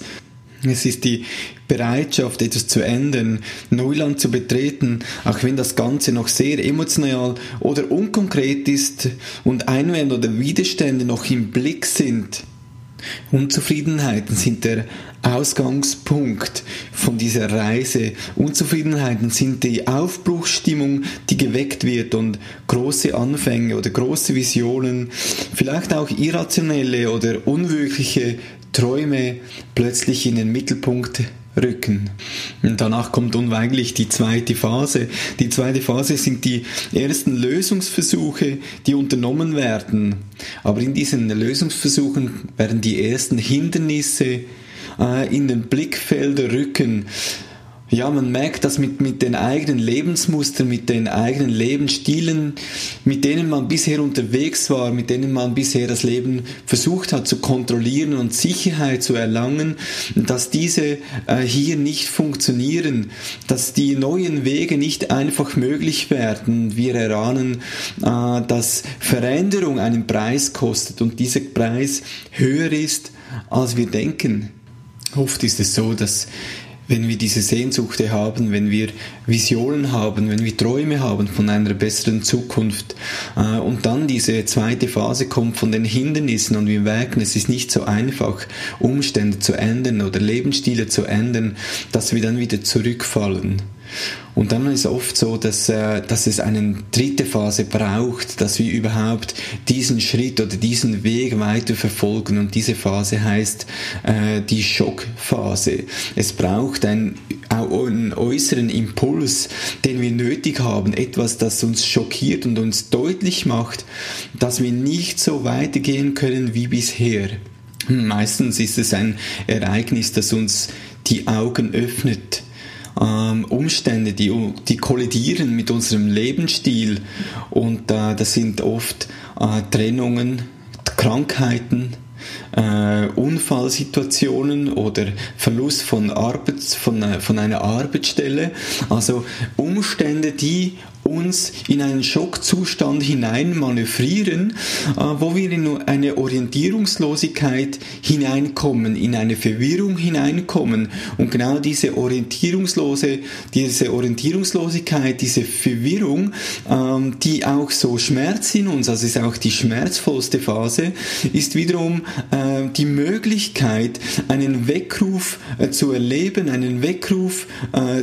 Es 0.70 0.84
ist 0.84 1.04
die 1.04 1.24
Bereitschaft, 1.68 2.42
etwas 2.42 2.66
zu 2.66 2.80
ändern, 2.80 3.40
Neuland 3.70 4.20
zu 4.20 4.30
betreten, 4.30 5.00
auch 5.24 5.42
wenn 5.42 5.56
das 5.56 5.76
Ganze 5.76 6.12
noch 6.12 6.28
sehr 6.28 6.64
emotional 6.64 7.34
oder 7.60 7.90
unkonkret 7.90 8.68
ist 8.68 9.08
und 9.44 9.68
Einwände 9.68 10.16
oder 10.16 10.38
Widerstände 10.38 11.04
noch 11.04 11.28
im 11.30 11.50
Blick 11.50 11.86
sind. 11.86 12.44
Unzufriedenheiten 13.30 14.34
sind 14.34 14.64
der 14.64 14.86
Ausgangspunkt 15.22 16.62
von 16.92 17.18
dieser 17.18 17.50
Reise. 17.50 18.12
Unzufriedenheiten 18.36 19.30
sind 19.30 19.64
die 19.64 19.86
Aufbruchsstimmung, 19.86 21.02
die 21.28 21.36
geweckt 21.36 21.84
wird 21.84 22.14
und 22.14 22.38
große 22.68 23.14
Anfänge 23.14 23.76
oder 23.76 23.90
große 23.90 24.34
Visionen, 24.34 25.10
vielleicht 25.54 25.92
auch 25.92 26.10
irrationelle 26.10 27.10
oder 27.10 27.46
unwirkliche 27.46 28.38
Träume 28.76 29.36
plötzlich 29.74 30.26
in 30.26 30.36
den 30.36 30.52
Mittelpunkt 30.52 31.22
rücken. 31.56 32.10
Und 32.62 32.78
danach 32.78 33.10
kommt 33.10 33.34
unweigerlich 33.34 33.94
die 33.94 34.10
zweite 34.10 34.54
Phase. 34.54 35.08
Die 35.40 35.48
zweite 35.48 35.80
Phase 35.80 36.18
sind 36.18 36.44
die 36.44 36.66
ersten 36.92 37.34
Lösungsversuche, 37.36 38.58
die 38.86 38.94
unternommen 38.94 39.56
werden. 39.56 40.16
Aber 40.62 40.82
in 40.82 40.92
diesen 40.92 41.30
Lösungsversuchen 41.30 42.50
werden 42.58 42.82
die 42.82 43.02
ersten 43.02 43.38
Hindernisse 43.38 44.40
äh, 44.98 45.34
in 45.34 45.48
den 45.48 45.62
Blickfelder 45.62 46.52
rücken. 46.52 47.06
Ja, 47.88 48.10
man 48.10 48.32
merkt 48.32 48.64
das 48.64 48.78
mit, 48.78 49.00
mit 49.00 49.22
den 49.22 49.36
eigenen 49.36 49.78
Lebensmustern, 49.78 50.66
mit 50.66 50.88
den 50.88 51.06
eigenen 51.06 51.50
Lebensstilen, 51.50 52.54
mit 53.04 53.24
denen 53.24 53.48
man 53.48 53.68
bisher 53.68 54.02
unterwegs 54.02 54.68
war, 54.70 54.90
mit 54.90 55.08
denen 55.08 55.32
man 55.32 55.54
bisher 55.54 55.86
das 55.86 56.02
Leben 56.02 56.42
versucht 56.66 57.12
hat 57.12 57.28
zu 57.28 57.36
kontrollieren 57.36 58.14
und 58.14 58.34
Sicherheit 58.34 59.04
zu 59.04 59.14
erlangen, 59.14 59.76
dass 60.16 60.50
diese 60.50 60.98
äh, 61.28 61.42
hier 61.44 61.76
nicht 61.76 62.08
funktionieren, 62.08 63.12
dass 63.46 63.72
die 63.72 63.94
neuen 63.94 64.44
Wege 64.44 64.78
nicht 64.78 65.12
einfach 65.12 65.54
möglich 65.54 66.10
werden. 66.10 66.76
Wir 66.76 66.96
erahnen, 66.96 67.62
äh, 68.02 68.42
dass 68.48 68.82
Veränderung 68.98 69.78
einen 69.78 70.08
Preis 70.08 70.52
kostet 70.52 71.02
und 71.02 71.20
dieser 71.20 71.38
Preis 71.38 72.02
höher 72.32 72.72
ist, 72.72 73.12
als 73.48 73.76
wir 73.76 73.86
denken. 73.86 74.50
Oft 75.14 75.44
ist 75.44 75.60
es 75.60 75.74
so, 75.74 75.94
dass 75.94 76.26
wenn 76.88 77.08
wir 77.08 77.16
diese 77.16 77.42
Sehnsucht 77.42 78.00
haben, 78.10 78.52
wenn 78.52 78.70
wir 78.70 78.88
Visionen 79.26 79.92
haben, 79.92 80.28
wenn 80.30 80.44
wir 80.44 80.56
Träume 80.56 81.00
haben 81.00 81.26
von 81.26 81.48
einer 81.48 81.74
besseren 81.74 82.22
Zukunft 82.22 82.94
äh, 83.36 83.58
und 83.58 83.86
dann 83.86 84.06
diese 84.06 84.44
zweite 84.44 84.88
Phase 84.88 85.26
kommt 85.26 85.56
von 85.56 85.72
den 85.72 85.84
Hindernissen 85.84 86.56
und 86.56 86.66
wir 86.66 86.80
merken, 86.80 87.20
es 87.20 87.36
ist 87.36 87.48
nicht 87.48 87.70
so 87.70 87.84
einfach, 87.84 88.46
Umstände 88.78 89.38
zu 89.38 89.54
ändern 89.54 90.02
oder 90.02 90.20
Lebensstile 90.20 90.86
zu 90.86 91.04
ändern, 91.04 91.56
dass 91.92 92.14
wir 92.14 92.22
dann 92.22 92.38
wieder 92.38 92.62
zurückfallen. 92.62 93.62
Und 94.36 94.52
dann 94.52 94.66
ist 94.66 94.80
es 94.80 94.86
oft 94.86 95.16
so, 95.16 95.38
dass, 95.38 95.70
äh, 95.70 96.02
dass 96.06 96.26
es 96.26 96.40
eine 96.40 96.76
dritte 96.92 97.24
Phase 97.24 97.64
braucht, 97.64 98.40
dass 98.42 98.58
wir 98.58 98.70
überhaupt 98.70 99.34
diesen 99.68 100.00
Schritt 100.00 100.40
oder 100.40 100.56
diesen 100.56 101.04
Weg 101.04 101.38
weiter 101.38 101.74
verfolgen. 101.74 102.36
Und 102.36 102.54
diese 102.54 102.74
Phase 102.74 103.24
heißt 103.24 103.66
äh, 104.02 104.42
die 104.42 104.62
Schockphase. 104.62 105.84
Es 106.16 106.34
braucht 106.34 106.84
einen, 106.84 107.14
einen 107.48 108.12
äußeren 108.12 108.68
Impuls, 108.68 109.48
den 109.86 110.02
wir 110.02 110.10
nötig 110.10 110.60
haben, 110.60 110.92
etwas, 110.92 111.38
das 111.38 111.64
uns 111.64 111.86
schockiert 111.86 112.44
und 112.44 112.58
uns 112.58 112.90
deutlich 112.90 113.46
macht, 113.46 113.86
dass 114.38 114.62
wir 114.62 114.72
nicht 114.72 115.18
so 115.18 115.44
weitergehen 115.44 116.12
können 116.12 116.52
wie 116.52 116.66
bisher. 116.66 117.30
Meistens 117.88 118.60
ist 118.60 118.76
es 118.78 118.92
ein 118.92 119.16
Ereignis, 119.46 120.12
das 120.12 120.32
uns 120.34 120.68
die 121.06 121.26
Augen 121.26 121.72
öffnet 121.72 122.42
ähm, 123.00 123.44
Umstände, 123.46 124.12
die, 124.12 124.32
die 124.68 124.76
kollidieren 124.76 125.54
mit 125.54 125.70
unserem 125.70 126.08
Lebensstil 126.08 127.00
und 127.50 127.90
äh, 127.90 128.14
das 128.14 128.32
sind 128.32 128.60
oft 128.60 129.08
äh, 129.38 129.62
Trennungen, 129.70 130.42
Krankheiten, 130.96 131.94
äh, 132.52 133.06
Unfallsituationen 133.14 134.72
oder 134.72 135.06
Verlust 135.36 135.82
von, 135.82 136.10
Arbeits, 136.10 136.74
von, 136.74 137.02
äh, 137.02 137.20
von 137.20 137.38
einer 137.38 137.60
Arbeitsstelle. 137.60 138.52
Also 138.88 139.24
Umstände, 139.56 140.32
die 140.32 140.78
uns 141.06 141.52
in 141.68 141.80
einen 141.80 142.02
Schockzustand 142.02 143.02
hinein 143.02 143.56
manövrieren, 143.56 144.54
äh, 144.96 145.00
wo 145.18 145.34
wir 145.34 145.50
in 145.50 145.82
eine 145.82 146.18
Orientierungslosigkeit 146.18 147.78
hineinkommen, 148.02 148.96
in 148.96 149.14
eine 149.14 149.36
Verwirrung 149.36 149.96
hineinkommen. 149.96 150.88
Und 151.16 151.30
genau 151.30 151.58
diese 151.58 151.96
Orientierungslose, 151.96 153.20
diese 153.54 153.92
Orientierungslosigkeit, 153.92 155.20
diese 155.20 155.42
Verwirrung, 155.42 156.32
ähm, 156.68 157.18
die 157.22 157.44
auch 157.44 157.70
so 157.70 157.98
Schmerz 157.98 158.54
in 158.54 158.68
uns, 158.68 158.88
also 158.88 159.06
ist 159.06 159.18
auch 159.18 159.36
die 159.36 159.50
schmerzvollste 159.50 160.38
Phase, 160.38 160.92
ist 161.32 161.54
wiederum 161.54 162.02
äh, 162.30 162.68
die 162.76 162.84
Möglichkeit, 162.84 164.00
einen 164.28 164.68
Weckruf 164.68 165.38
äh, 165.58 165.70
zu 165.70 165.92
erleben, 165.92 166.48
einen 166.48 166.82
Weckruf 166.82 167.46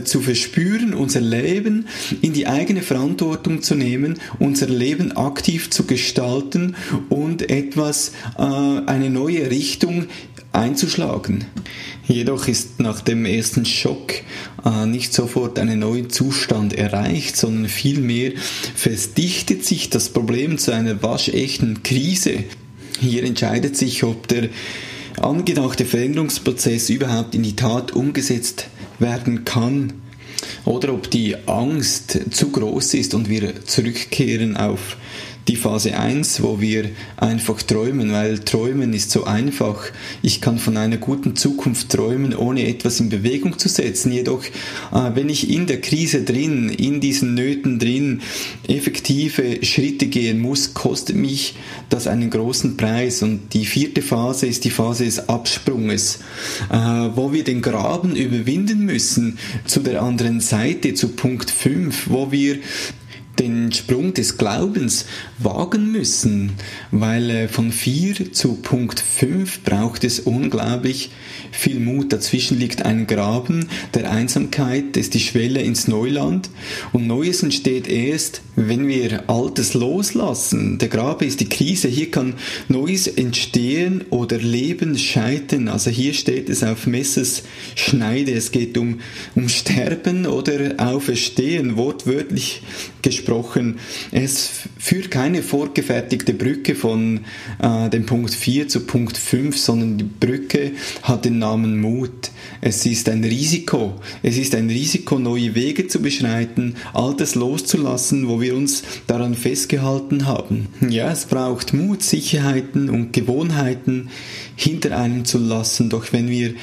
zu 0.03 0.21
verspüren, 0.21 0.93
unser 0.93 1.21
Leben 1.21 1.87
in 2.21 2.33
die 2.33 2.47
eigene 2.47 2.81
Verantwortung 2.81 2.92
zu 3.61 3.75
nehmen, 3.75 4.19
unser 4.39 4.67
Leben 4.67 5.11
aktiv 5.17 5.69
zu 5.69 5.85
gestalten 5.85 6.75
und 7.09 7.49
etwas, 7.49 8.11
äh, 8.37 8.41
eine 8.41 9.09
neue 9.09 9.49
Richtung 9.49 10.07
einzuschlagen. 10.51 11.45
Jedoch 12.07 12.47
ist 12.47 12.79
nach 12.79 13.01
dem 13.01 13.25
ersten 13.25 13.65
Schock 13.65 14.13
äh, 14.65 14.85
nicht 14.85 15.13
sofort 15.13 15.57
ein 15.57 15.79
neuer 15.79 16.09
Zustand 16.09 16.73
erreicht, 16.73 17.35
sondern 17.35 17.69
vielmehr 17.69 18.33
verdichtet 18.75 19.65
sich 19.65 19.89
das 19.89 20.09
Problem 20.09 20.57
zu 20.57 20.71
einer 20.71 21.01
waschechten 21.01 21.81
Krise. 21.83 22.43
Hier 22.99 23.23
entscheidet 23.23 23.75
sich, 23.75 24.03
ob 24.03 24.27
der 24.27 24.49
angedachte 25.19 25.85
Veränderungsprozess 25.85 26.89
überhaupt 26.89 27.35
in 27.35 27.43
die 27.43 27.55
Tat 27.55 27.91
umgesetzt 27.93 28.67
werden 28.99 29.45
kann 29.45 29.93
oder 30.65 30.93
ob 30.93 31.09
die 31.09 31.35
Angst 31.47 32.19
zu 32.31 32.49
groß 32.49 32.93
ist 32.95 33.13
und 33.13 33.29
wir 33.29 33.65
zurückkehren 33.65 34.57
auf 34.57 34.97
die 35.47 35.57
Phase 35.57 35.97
1, 35.97 36.41
wo 36.41 36.61
wir 36.61 36.89
einfach 37.17 37.61
träumen, 37.61 38.11
weil 38.11 38.39
träumen 38.39 38.93
ist 38.93 39.11
so 39.11 39.25
einfach. 39.25 39.83
Ich 40.21 40.39
kann 40.39 40.57
von 40.57 40.77
einer 40.77 40.97
guten 40.97 41.35
Zukunft 41.35 41.89
träumen, 41.89 42.33
ohne 42.33 42.67
etwas 42.67 42.99
in 42.99 43.09
Bewegung 43.09 43.59
zu 43.59 43.67
setzen. 43.67 44.11
Jedoch, 44.11 44.45
äh, 44.45 45.11
wenn 45.13 45.29
ich 45.29 45.49
in 45.49 45.67
der 45.67 45.81
Krise 45.81 46.23
drin, 46.23 46.69
in 46.69 47.01
diesen 47.01 47.33
Nöten 47.33 47.77
drin, 47.77 48.21
effektive 48.67 49.65
Schritte 49.65 50.07
gehen 50.07 50.39
muss, 50.39 50.73
kostet 50.73 51.17
mich 51.17 51.55
das 51.89 52.07
einen 52.07 52.29
großen 52.29 52.77
Preis. 52.77 53.21
Und 53.21 53.53
die 53.53 53.65
vierte 53.65 54.01
Phase 54.01 54.47
ist 54.47 54.63
die 54.63 54.71
Phase 54.71 55.03
des 55.03 55.27
Absprunges, 55.27 56.19
äh, 56.71 56.75
wo 56.75 57.33
wir 57.33 57.43
den 57.43 57.61
Graben 57.61 58.15
überwinden 58.15 58.85
müssen 58.85 59.37
zu 59.65 59.81
der 59.81 60.01
anderen 60.01 60.39
Seite, 60.39 60.93
zu 60.93 61.09
Punkt 61.09 61.51
5, 61.51 62.09
wo 62.09 62.31
wir 62.31 62.59
den 63.39 63.71
Sprung 63.71 64.13
des 64.13 64.37
Glaubens 64.37 65.05
wagen 65.39 65.91
müssen, 65.91 66.51
weil 66.91 67.29
äh, 67.29 67.47
von 67.47 67.71
4 67.71 68.31
zu 68.31 68.55
Punkt 68.55 68.99
5 68.99 69.63
braucht 69.63 70.03
es 70.03 70.19
unglaublich 70.19 71.09
viel 71.51 71.79
Mut. 71.79 72.13
Dazwischen 72.13 72.59
liegt 72.59 72.85
ein 72.85 73.07
Graben 73.07 73.67
der 73.95 74.11
Einsamkeit, 74.11 74.95
das 74.95 75.05
ist 75.05 75.13
die 75.15 75.19
Schwelle 75.19 75.61
ins 75.61 75.87
Neuland 75.87 76.49
und 76.91 77.07
Neues 77.07 77.41
entsteht 77.41 77.87
erst, 77.87 78.41
wenn 78.55 78.87
wir 78.87 79.29
Altes 79.29 79.73
loslassen. 79.73 80.77
Der 80.77 80.89
Grabe 80.89 81.25
ist 81.25 81.39
die 81.39 81.49
Krise, 81.49 81.87
hier 81.87 82.11
kann 82.11 82.35
Neues 82.67 83.07
entstehen 83.07 84.05
oder 84.11 84.37
Leben 84.37 84.97
scheitern. 84.97 85.67
Also 85.67 85.89
hier 85.89 86.13
steht 86.13 86.49
es 86.49 86.63
auf 86.63 86.85
Messes 86.85 87.43
Schneide, 87.75 88.33
es 88.33 88.51
geht 88.51 88.77
um, 88.77 88.99
um 89.33 89.49
Sterben 89.49 90.27
oder 90.27 90.75
Auferstehen, 90.77 91.77
wortwörtlich 91.77 92.61
gesprochen. 93.01 93.22
Es 94.11 94.49
führt 94.77 95.11
keine 95.11 95.43
vorgefertigte 95.43 96.33
Brücke 96.33 96.75
von 96.75 97.21
äh, 97.61 97.89
dem 97.89 98.05
Punkt 98.05 98.33
4 98.33 98.67
zu 98.67 98.81
Punkt 98.81 99.17
5, 99.17 99.57
sondern 99.57 99.97
die 99.97 100.03
Brücke 100.03 100.71
hat 101.01 101.25
den 101.25 101.39
Namen 101.39 101.79
Mut. 101.79 102.31
Es 102.61 102.85
ist 102.85 103.09
ein 103.09 103.23
Risiko. 103.23 103.99
Es 104.21 104.37
ist 104.37 104.55
ein 104.55 104.69
Risiko, 104.69 105.19
neue 105.19 105.55
Wege 105.55 105.87
zu 105.87 106.01
beschreiten, 106.01 106.75
Altes 106.93 107.35
loszulassen, 107.35 108.27
wo 108.27 108.41
wir 108.41 108.55
uns 108.55 108.83
daran 109.07 109.35
festgehalten 109.35 110.25
haben. 110.25 110.67
Ja, 110.89 111.11
es 111.11 111.25
braucht 111.25 111.73
Mut, 111.73 112.03
Sicherheiten 112.03 112.89
und 112.89 113.13
Gewohnheiten 113.13 114.09
hinter 114.55 114.97
einem 114.97 115.25
zu 115.25 115.37
lassen. 115.37 115.89
Doch 115.89 116.13
wenn 116.13 116.29
wir 116.29 116.53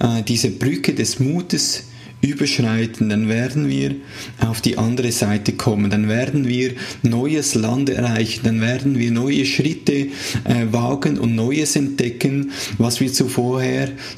äh, 0.00 0.22
diese 0.26 0.50
Brücke 0.50 0.94
des 0.94 1.20
Mutes 1.20 1.84
überschreiten, 2.22 3.08
dann 3.08 3.28
werden 3.28 3.68
wir 3.68 3.94
auf 4.40 4.60
die 4.60 4.78
andere 4.78 5.12
Seite 5.12 5.52
kommen, 5.52 5.90
dann 5.90 6.08
werden 6.08 6.46
wir 6.46 6.72
neues 7.02 7.54
Land 7.54 7.88
erreichen, 7.88 8.40
dann 8.44 8.60
werden 8.60 8.98
wir 8.98 9.10
neue 9.10 9.46
Schritte 9.46 9.92
äh, 9.92 10.08
wagen 10.70 11.18
und 11.18 11.34
Neues 11.34 11.76
entdecken, 11.76 12.52
was 12.78 13.00
wir 13.00 13.12
zuvor, 13.12 13.62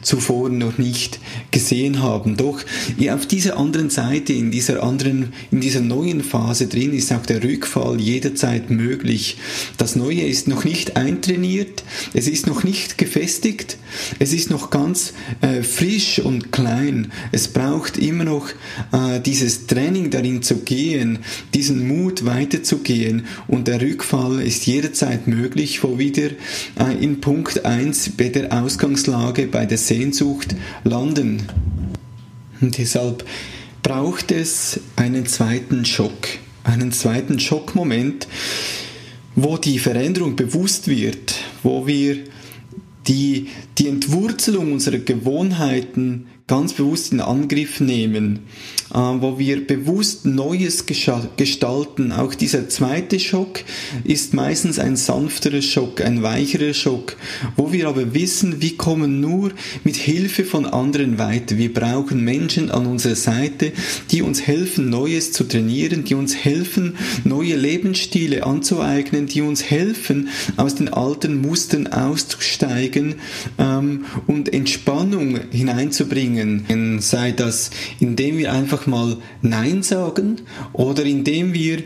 zuvor 0.02 0.48
noch 0.48 0.78
nicht 0.78 1.20
gesehen 1.50 2.02
haben. 2.02 2.36
Doch 2.36 2.64
auf 3.10 3.26
dieser 3.26 3.56
anderen 3.56 3.90
Seite, 3.90 4.32
in 4.32 4.50
dieser 4.50 4.82
anderen, 4.82 5.32
in 5.50 5.60
dieser 5.60 5.80
neuen 5.80 6.22
Phase 6.22 6.66
drin 6.66 6.92
ist 6.92 7.12
auch 7.12 7.26
der 7.26 7.42
Rückfall 7.42 8.00
jederzeit 8.00 8.70
möglich. 8.70 9.36
Das 9.78 9.96
Neue 9.96 10.22
ist 10.22 10.48
noch 10.48 10.64
nicht 10.64 10.96
eintrainiert, 10.96 11.84
es 12.14 12.26
ist 12.26 12.46
noch 12.46 12.64
nicht 12.64 12.98
gefestigt, 12.98 13.76
es 14.18 14.32
ist 14.32 14.50
noch 14.50 14.70
ganz 14.70 15.12
äh, 15.40 15.62
frisch 15.62 16.18
und 16.18 16.52
klein. 16.52 17.12
Es 17.30 17.48
braucht 17.48 17.91
braucht 17.92 17.98
immer 17.98 18.24
noch 18.24 18.48
äh, 18.92 19.20
dieses 19.20 19.66
Training 19.66 20.10
darin 20.10 20.42
zu 20.42 20.58
gehen, 20.58 21.18
diesen 21.52 21.86
Mut 21.86 22.24
weiterzugehen 22.24 23.26
und 23.48 23.68
der 23.68 23.80
Rückfall 23.80 24.40
ist 24.40 24.66
jederzeit 24.66 25.26
möglich, 25.26 25.82
wo 25.82 25.98
wieder 25.98 26.30
äh, 26.78 26.94
in 27.00 27.20
Punkt 27.20 27.64
1 27.64 28.10
bei 28.16 28.28
der 28.28 28.52
Ausgangslage, 28.52 29.46
bei 29.46 29.66
der 29.66 29.78
Sehnsucht 29.78 30.54
landen. 30.84 31.42
Und 32.60 32.78
deshalb 32.78 33.24
braucht 33.82 34.30
es 34.32 34.80
einen 34.96 35.26
zweiten 35.26 35.84
Schock, 35.84 36.28
einen 36.64 36.92
zweiten 36.92 37.40
Schockmoment, 37.40 38.26
wo 39.34 39.56
die 39.58 39.78
Veränderung 39.78 40.36
bewusst 40.36 40.88
wird, 40.88 41.34
wo 41.62 41.86
wir 41.86 42.18
die, 43.08 43.48
die 43.82 43.88
Entwurzelung 43.88 44.72
unserer 44.72 44.98
Gewohnheiten 44.98 46.28
ganz 46.46 46.74
bewusst 46.74 47.12
in 47.12 47.20
Angriff 47.20 47.80
nehmen, 47.80 48.40
äh, 48.92 48.98
wo 48.98 49.38
wir 49.38 49.66
bewusst 49.66 50.26
Neues 50.26 50.84
gestalten. 50.86 52.12
Auch 52.12 52.34
dieser 52.34 52.68
zweite 52.68 53.18
Schock 53.18 53.60
ist 54.04 54.34
meistens 54.34 54.78
ein 54.78 54.96
sanfterer 54.96 55.62
Schock, 55.62 56.00
ein 56.00 56.22
weicherer 56.22 56.74
Schock, 56.74 57.16
wo 57.56 57.72
wir 57.72 57.88
aber 57.88 58.12
wissen, 58.12 58.60
wir 58.60 58.76
kommen 58.76 59.20
nur 59.20 59.52
mit 59.82 59.96
Hilfe 59.96 60.44
von 60.44 60.66
anderen 60.66 61.18
weiter. 61.18 61.56
Wir 61.58 61.72
brauchen 61.72 62.22
Menschen 62.22 62.70
an 62.70 62.86
unserer 62.86 63.16
Seite, 63.16 63.72
die 64.10 64.22
uns 64.22 64.46
helfen, 64.46 64.90
Neues 64.90 65.32
zu 65.32 65.44
trainieren, 65.44 66.04
die 66.04 66.14
uns 66.14 66.36
helfen, 66.36 66.96
neue 67.24 67.56
Lebensstile 67.56 68.44
anzueignen, 68.44 69.26
die 69.26 69.42
uns 69.42 69.62
helfen, 69.70 70.28
aus 70.56 70.74
den 70.74 70.90
alten 70.90 71.40
Mustern 71.40 71.86
auszusteigen 71.86 73.14
ähm, 73.78 74.04
und 74.26 74.52
Entspannung 74.52 75.40
hineinzubringen 75.50 76.64
bringen, 76.64 77.00
sei 77.00 77.32
das 77.32 77.70
indem 78.00 78.38
wir 78.38 78.52
einfach 78.52 78.86
mal 78.86 79.16
Nein 79.40 79.82
sagen 79.82 80.40
oder 80.72 81.04
indem 81.04 81.54
wir 81.54 81.82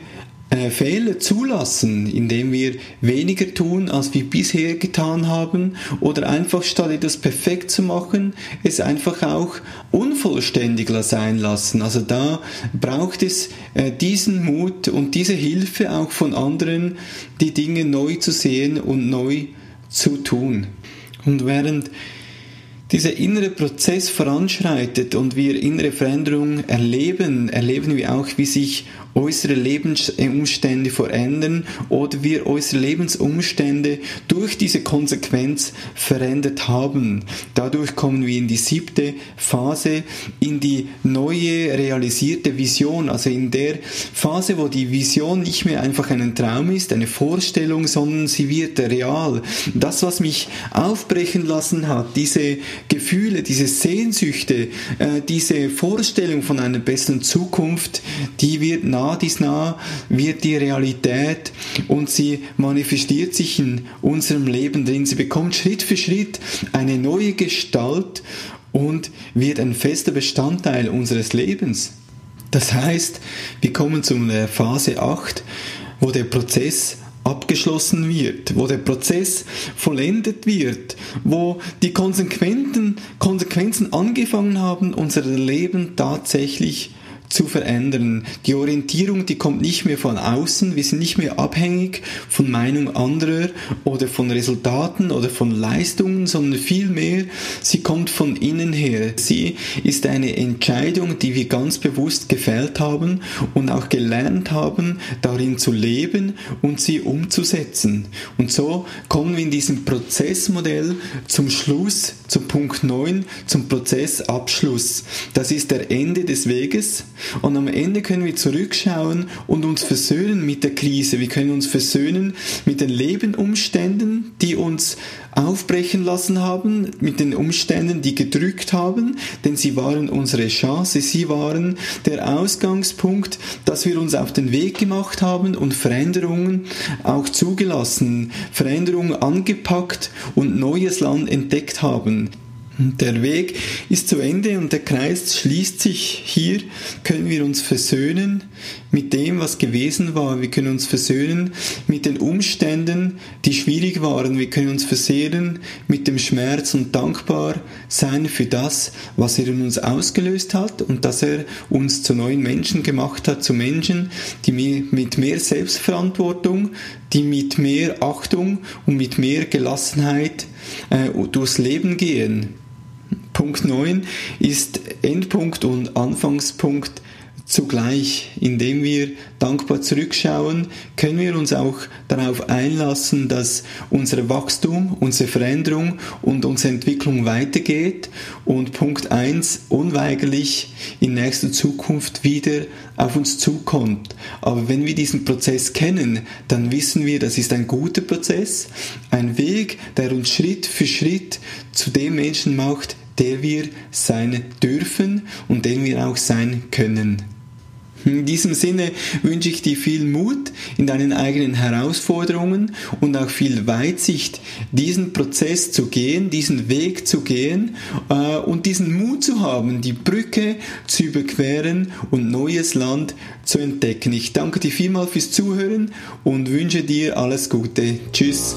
äh, 0.51 0.71
Fehler 0.71 1.19
zulassen, 1.19 2.07
indem 2.07 2.53
wir 2.53 2.77
weniger 3.01 3.53
tun, 3.53 3.91
als 3.91 4.15
wir 4.15 4.25
bisher 4.25 4.77
getan 4.77 5.27
haben, 5.27 5.75
oder 6.01 6.29
einfach 6.29 6.63
statt 6.63 6.91
etwas 6.91 7.17
perfekt 7.17 7.71
zu 7.71 7.83
machen, 7.83 8.35
es 8.63 8.81
einfach 8.81 9.23
auch 9.25 9.57
unvollständiger 9.91 11.03
sein 11.03 11.39
lassen. 11.39 11.83
Also 11.83 12.01
da 12.01 12.41
braucht 12.73 13.25
es 13.25 13.49
äh, 13.75 13.91
diesen 13.91 14.45
Mut 14.45 14.87
und 14.87 15.17
diese 15.17 15.35
Hilfe 15.35 15.91
auch 15.91 16.13
von 16.13 16.33
anderen, 16.33 16.97
die 17.41 17.53
Dinge 17.53 17.85
neu 17.85 18.15
zu 18.15 18.31
sehen 18.31 18.81
und 18.81 19.11
neu 19.11 19.47
zu 19.89 20.19
tun. 20.19 20.69
Und 21.27 21.45
während 21.45 21.91
dieser 22.93 23.17
innere 23.17 23.51
Prozess 23.51 24.09
voranschreitet 24.09 25.17
und 25.17 25.35
wir 25.35 25.61
innere 25.61 25.91
Veränderung 25.91 26.63
erleben, 26.69 27.49
erleben 27.49 27.97
wir 27.97 28.15
auch, 28.15 28.29
wie 28.37 28.47
sich 28.47 28.87
unsere 29.17 29.55
Lebensumstände 29.55 30.91
verändern 30.91 31.65
oder 31.89 32.23
wir 32.23 32.47
unsere 32.47 32.83
Lebensumstände 32.83 33.99
durch 34.29 34.59
diese 34.59 34.83
Konsequenz 34.83 35.73
verändert 35.95 36.69
haben. 36.69 37.25
Dadurch 37.55 37.97
kommen 37.97 38.27
wir 38.27 38.37
in 38.37 38.47
die 38.47 38.59
siebte 38.59 39.15
Phase, 39.39 40.03
in 40.39 40.61
die 40.61 40.89
neue 41.03 41.79
realisierte 41.79 42.59
Vision, 42.59 43.09
also 43.09 43.31
in 43.31 43.51
der 43.51 43.79
Phase, 44.13 44.59
wo 44.59 44.69
die 44.69 44.91
Vision 44.91 45.41
nicht 45.41 45.65
mehr 45.65 45.81
einfach 45.81 46.11
ein 46.11 46.35
Traum 46.35 46.71
ist, 46.71 46.93
eine 46.93 47.07
Vorstellung, 47.07 47.87
sondern 47.87 48.29
sie 48.29 48.51
wird 48.51 48.79
real. 48.79 49.41
Das, 49.73 50.03
was 50.03 50.21
mich 50.21 50.49
aufbrechen 50.73 51.47
lassen 51.47 51.89
hat, 51.89 52.15
diese 52.17 52.59
Gefühle, 52.89 53.43
diese 53.43 53.67
Sehnsüchte, 53.67 54.69
äh, 54.99 55.21
diese 55.29 55.71
Vorstellung 55.71 56.43
von 56.43 56.59
einer 56.61 56.79
besseren 56.79 57.23
Zukunft, 57.23 58.03
die 58.41 58.61
wird 58.61 58.85
nah 58.85 59.17
dies 59.17 59.41
nah 59.41 59.79
wird 60.09 60.45
die 60.45 60.57
Realität 60.57 61.53
und 61.89 62.11
sie 62.11 62.41
manifestiert 62.57 63.35
sich 63.35 63.59
in 63.59 63.83
unserem 64.03 64.47
Leben 64.47 64.85
drin. 64.85 65.07
Sie 65.07 65.15
bekommt 65.15 65.55
Schritt 65.55 65.83
für 65.83 65.97
Schritt 65.97 66.41
eine 66.73 66.99
neue 66.99 67.33
Gestalt 67.33 68.23
und 68.73 69.11
wird 69.35 69.59
ein 69.59 69.75
fester 69.75 70.13
Bestandteil 70.13 70.89
unseres 70.89 71.33
Lebens. 71.33 71.93
Das 72.51 72.73
heißt, 72.73 73.21
wir 73.61 73.73
kommen 73.73 74.03
zu 74.03 74.15
der 74.27 74.49
Phase 74.49 75.01
8, 75.01 75.43
wo 76.01 76.11
der 76.11 76.25
Prozess 76.25 76.99
abgeschlossen 77.27 78.09
wird, 78.09 78.57
wo 78.57 78.67
der 78.67 78.79
Prozess 78.79 79.45
vollendet 79.77 80.47
wird, 80.47 80.97
wo 81.25 81.61
die 81.83 81.93
Konsequenzen, 81.93 82.97
angefangen 83.93 84.61
haben, 84.61 84.95
unser 84.95 85.23
Leben 85.23 85.97
tatsächlich 85.97 86.91
zu 86.91 87.06
verändern. 87.47 88.25
Die 88.47 88.55
Orientierung, 88.55 89.27
die 89.27 89.37
kommt 89.37 89.61
nicht 89.61 89.85
mehr 89.85 89.99
von 89.99 90.19
außen. 90.19 90.77
Wir 90.77 90.85
sind 90.85 90.99
nicht 90.99 91.19
mehr 91.19 91.39
abhängig 91.39 92.03
von 92.29 92.51
Meinung 92.51 92.95
anderer 92.95 93.49
oder 93.85 94.09
von 94.09 94.31
Resultaten 94.31 95.11
oder 95.11 95.29
von 95.29 95.51
Leistungen, 95.51 96.27
sondern 96.27 96.61
vielmehr, 96.61 97.25
sie 97.63 97.81
kommt 97.81 98.11
von 98.11 98.37
innen 98.37 98.73
her. 98.73 99.15
Sie 99.17 99.57
ist 99.85 100.07
eine 100.07 100.37
Entscheidung, 100.37 101.19
die 101.19 101.35
wir 101.35 101.47
ganz 101.47 101.79
bewusst 101.79 102.29
gefällt 102.29 102.81
haben 102.81 103.21
und 103.55 103.71
auch 103.71 103.89
gelernt 103.89 104.51
haben, 104.51 104.99
darin 105.23 105.59
zu 105.59 105.73
leben 105.73 106.35
und 106.63 106.81
sie 106.81 107.01
umzusetzen. 107.01 108.07
Und 108.39 108.53
so 108.53 108.87
kommen 109.09 109.37
wir 109.37 109.43
in 109.43 109.51
diesem 109.51 109.85
Prozessmodell 109.85 110.97
zum 111.27 111.51
Schluss, 111.51 112.15
zum 112.29 112.49
Punkt 112.49 112.85
9, 112.85 113.25
zum 113.47 113.69
Prozessabschluss. 113.69 115.05
Das 115.35 115.51
ist 115.51 115.71
der 115.71 115.91
Ende 115.91 116.25
des 116.25 116.49
Weges 116.49 117.05
und 117.43 117.57
am 117.57 117.69
Ende 117.69 118.03
können 118.03 118.25
wir 118.25 118.37
zurückschauen 118.37 119.27
und 119.47 119.65
uns 119.65 119.83
versöhnen 119.83 120.45
mit 120.45 120.65
der 120.65 120.75
Krise. 120.75 121.21
Wir 121.21 121.29
können 121.29 121.51
uns 121.51 121.67
versöhnen 121.67 122.35
mit 122.65 122.81
den 122.81 122.91
Lebensumständen, 122.91 124.33
die 124.41 124.57
uns 124.57 124.97
aufbrechen 125.33 126.05
lassen 126.05 126.41
haben, 126.41 126.91
mit 127.01 127.21
den 127.21 127.35
Umständen, 127.35 128.01
die 128.01 128.15
gedrückt 128.15 128.73
haben, 128.73 129.17
denn 129.45 129.57
sie 129.57 129.77
waren 129.77 130.09
unsere 130.09 130.49
Chance, 130.49 131.01
sie 131.03 131.29
waren 131.29 131.77
der 132.07 132.39
Ausgangspunkt, 132.39 133.39
dass 133.67 133.85
wir 133.85 134.01
uns 134.01 134.15
auf 134.15 134.33
den 134.33 134.51
Weg 134.51 134.79
gemacht 134.79 135.21
haben 135.21 135.55
und 135.55 135.75
Veränderungen 135.75 136.67
auch 137.03 137.29
zugelassen, 137.29 138.33
Veränderungen 138.51 139.15
angepackt 139.15 140.11
und 140.35 140.59
neues 140.59 141.01
Land 141.01 141.31
entdeckt 141.31 141.83
haben. 141.83 142.31
Der 142.79 143.23
Weg 143.23 143.59
ist 143.89 144.09
zu 144.09 144.19
Ende 144.19 144.59
und 144.59 144.71
der 144.71 144.81
Kreis 144.81 145.39
schließt 145.39 145.81
sich. 145.81 146.23
Hier 146.27 146.61
können 147.05 147.31
wir 147.31 147.43
uns 147.43 147.63
versöhnen 147.63 148.45
mit 148.91 149.15
dem, 149.15 149.41
was 149.41 149.57
gewesen 149.57 150.15
war. 150.15 150.43
Wir 150.43 150.51
können 150.51 150.73
uns 150.73 150.85
versöhnen 150.85 151.55
mit 151.87 152.05
den 152.05 152.19
Umständen, 152.19 153.19
die 153.47 153.55
schwierig 153.55 154.03
waren. 154.03 154.39
Wir 154.39 154.51
können 154.51 154.69
uns 154.69 154.85
versöhnen 154.85 155.61
mit 155.89 156.07
dem 156.07 156.19
Schmerz 156.19 156.75
und 156.75 156.95
dankbar 156.95 157.55
sein 157.89 158.27
für 158.27 158.45
das, 158.45 158.93
was 159.17 159.39
er 159.39 159.49
in 159.49 159.63
uns 159.63 159.79
ausgelöst 159.79 160.53
hat 160.53 160.83
und 160.83 161.07
dass 161.07 161.23
er 161.23 161.47
uns 161.71 162.03
zu 162.03 162.15
neuen 162.15 162.43
Menschen 162.43 162.83
gemacht 162.83 163.27
hat, 163.27 163.43
zu 163.43 163.55
Menschen, 163.55 164.11
die 164.45 164.53
mit 164.53 165.17
mehr 165.17 165.41
Selbstverantwortung, 165.41 166.73
die 167.15 167.23
mit 167.23 167.57
mehr 167.57 168.03
Achtung 168.03 168.59
und 168.85 168.99
mit 168.99 169.17
mehr 169.17 169.47
Gelassenheit 169.47 170.47
äh, 170.91 171.09
durchs 171.33 171.57
Leben 171.57 171.97
gehen. 171.97 172.66
Punkt 173.37 173.67
9 173.67 174.07
ist 174.39 174.81
Endpunkt 175.03 175.67
und 175.67 175.95
Anfangspunkt 175.95 177.03
zugleich. 177.45 178.31
Indem 178.41 178.83
wir 178.83 179.11
dankbar 179.39 179.83
zurückschauen, 179.83 180.69
können 180.97 181.19
wir 181.19 181.37
uns 181.37 181.53
auch 181.53 181.77
darauf 182.09 182.49
einlassen, 182.49 183.29
dass 183.29 183.65
unser 183.91 184.31
Wachstum, 184.31 184.97
unsere 185.01 185.29
Veränderung 185.29 185.99
und 186.23 186.47
unsere 186.47 186.73
Entwicklung 186.73 187.27
weitergeht 187.27 188.09
und 188.47 188.73
Punkt 188.73 189.13
1 189.13 189.67
unweigerlich 189.69 190.73
in 191.01 191.13
nächster 191.13 191.53
Zukunft 191.53 192.25
wieder 192.25 192.63
auf 192.97 193.17
uns 193.17 193.37
zukommt. 193.37 194.17
Aber 194.41 194.67
wenn 194.67 194.87
wir 194.87 194.95
diesen 194.95 195.27
Prozess 195.27 195.75
kennen, 195.75 196.21
dann 196.49 196.73
wissen 196.73 197.05
wir, 197.05 197.19
das 197.19 197.37
ist 197.37 197.53
ein 197.53 197.67
guter 197.67 198.01
Prozess, 198.01 198.69
ein 199.11 199.37
Weg, 199.37 199.77
der 199.99 200.13
uns 200.13 200.31
Schritt 200.31 200.65
für 200.65 200.87
Schritt 200.87 201.39
zu 201.73 201.91
dem 201.91 202.15
Menschen 202.15 202.57
macht, 202.57 202.97
der 203.19 203.43
wir 203.43 203.65
sein 203.91 204.45
dürfen 204.63 205.23
und 205.49 205.65
den 205.65 205.85
wir 205.85 206.07
auch 206.07 206.17
sein 206.17 206.65
können. 206.71 207.23
In 208.07 208.25
diesem 208.25 208.55
Sinne 208.55 208.93
wünsche 209.23 209.49
ich 209.49 209.63
dir 209.63 209.77
viel 209.77 210.05
Mut 210.05 210.53
in 210.77 210.87
deinen 210.87 211.13
eigenen 211.13 211.55
Herausforderungen 211.55 212.71
und 213.01 213.17
auch 213.17 213.29
viel 213.29 213.67
Weitsicht, 213.67 214.41
diesen 214.71 215.13
Prozess 215.13 215.73
zu 215.73 215.87
gehen, 215.87 216.31
diesen 216.31 216.69
Weg 216.69 217.09
zu 217.09 217.23
gehen 217.23 217.75
äh, 218.09 218.37
und 218.37 218.65
diesen 218.65 218.97
Mut 218.97 219.25
zu 219.25 219.41
haben, 219.41 219.81
die 219.81 219.93
Brücke 219.93 220.55
zu 220.87 221.03
überqueren 221.03 221.91
und 222.13 222.31
neues 222.31 222.75
Land 222.75 223.17
zu 223.45 223.59
entdecken. 223.59 224.13
Ich 224.13 224.33
danke 224.33 224.61
dir 224.61 224.71
vielmal 224.71 225.09
fürs 225.09 225.33
Zuhören 225.33 225.91
und 226.23 226.49
wünsche 226.49 226.85
dir 226.85 227.17
alles 227.17 227.51
Gute. 227.51 227.99
Tschüss. 228.13 228.55